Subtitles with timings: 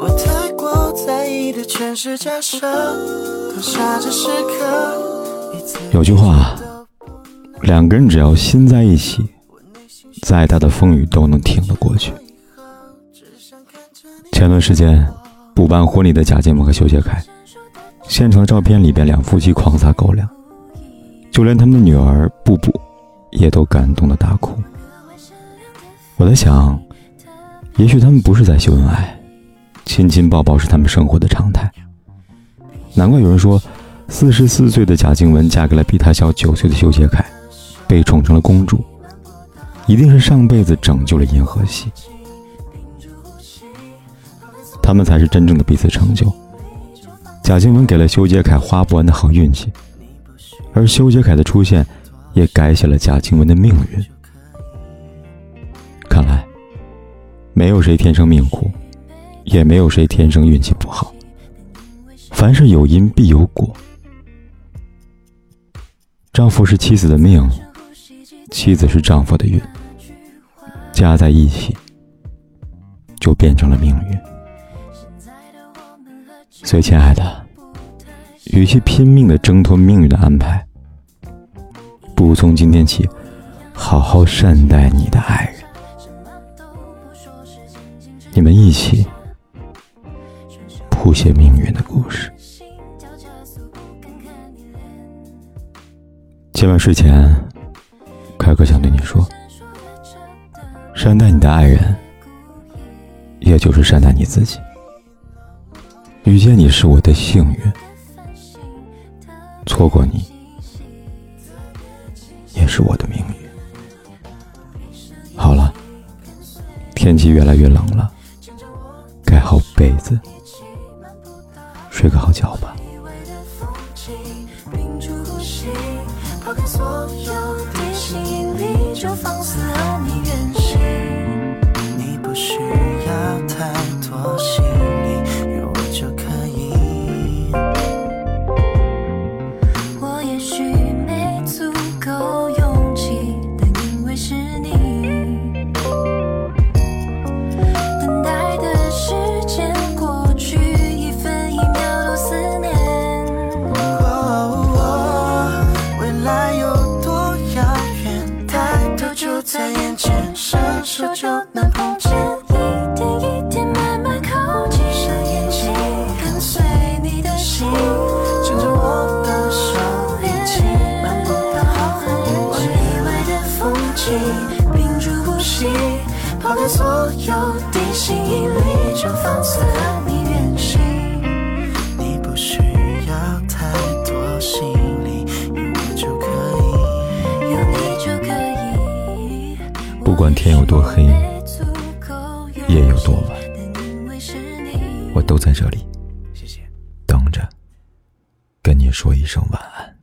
[0.00, 2.60] 我太过在意的全是假设，
[3.52, 5.58] 投下这时刻。
[5.92, 6.54] 有句话，
[7.62, 9.28] 两个人只要心在一起，
[10.22, 12.12] 再大的风雨都能挺得过去。
[14.30, 15.04] 前段时间，
[15.52, 17.20] 补办婚礼的贾静雯和修杰楷，
[18.06, 20.28] 现场照片里边，两夫妻狂撒狗粮，
[21.32, 22.72] 就连他们的女儿布布，
[23.32, 24.52] 也都感动的大哭。
[26.18, 26.80] 我在想，
[27.78, 29.17] 也许他们不是在秀恩爱。
[29.98, 31.68] 亲亲抱抱是他们生活的常态，
[32.94, 33.60] 难怪有人说，
[34.06, 37.26] 四十四岁的贾静雯嫁给了比她小九岁的修杰楷，
[37.88, 38.80] 被宠成了公主，
[39.88, 41.90] 一定是上辈子拯救了银河系，
[44.80, 46.32] 他们才是真正的彼此成就。
[47.42, 49.72] 贾静雯给了修杰楷花不完的好运气，
[50.74, 51.84] 而修杰楷的出现，
[52.34, 54.06] 也改写了贾静雯的命运。
[56.08, 56.46] 看来，
[57.52, 58.70] 没有谁天生命苦。
[59.50, 61.14] 也没有谁天生运气不好。
[62.32, 63.74] 凡是有因必有果。
[66.32, 67.42] 丈夫是妻子的命，
[68.50, 69.60] 妻子是丈夫的运，
[70.92, 71.76] 加在一起
[73.18, 74.18] 就变成了命运。
[76.50, 77.46] 所以，亲爱的，
[78.52, 80.64] 与其拼命的挣脱命运的安排，
[82.14, 83.08] 不如从今天起
[83.72, 85.54] 好好善待你的爱人。
[88.32, 89.06] 你们一起。
[90.98, 92.28] 谱写命运的故事。
[96.52, 97.32] 今晚睡前，
[98.36, 99.24] 凯哥想对你说：
[100.96, 101.94] 善待你的爱人，
[103.38, 104.58] 也就是善待你自己。
[106.24, 107.72] 遇见你是我的幸运，
[109.66, 110.24] 错过你
[112.54, 113.34] 也是我的命运。
[115.36, 115.72] 好了，
[116.96, 118.12] 天气越来越冷了，
[119.24, 120.18] 盖好被子。
[121.98, 122.76] 睡个好觉吧。
[159.50, 162.12] 在眼前，伸手就能碰见，
[162.48, 162.52] 一
[162.94, 164.78] 点一点慢慢靠近。
[164.84, 165.72] 闭上眼睛，
[166.22, 166.60] 跟随
[167.02, 167.66] 你的心，
[168.44, 169.72] 牵着我的手
[170.22, 170.62] 一起
[171.02, 172.04] 漫步到黄昏。
[172.50, 172.66] 望意
[173.06, 174.20] 外的风景，
[174.74, 175.66] 屏住呼吸，
[176.42, 177.32] 抛开所有
[177.72, 179.60] 地心引力，就放肆
[190.18, 191.04] 管天有多黑，
[192.66, 193.38] 夜有多晚，
[195.14, 195.86] 我都在这里，
[197.06, 197.48] 等着
[198.60, 199.97] 跟你说一声晚安。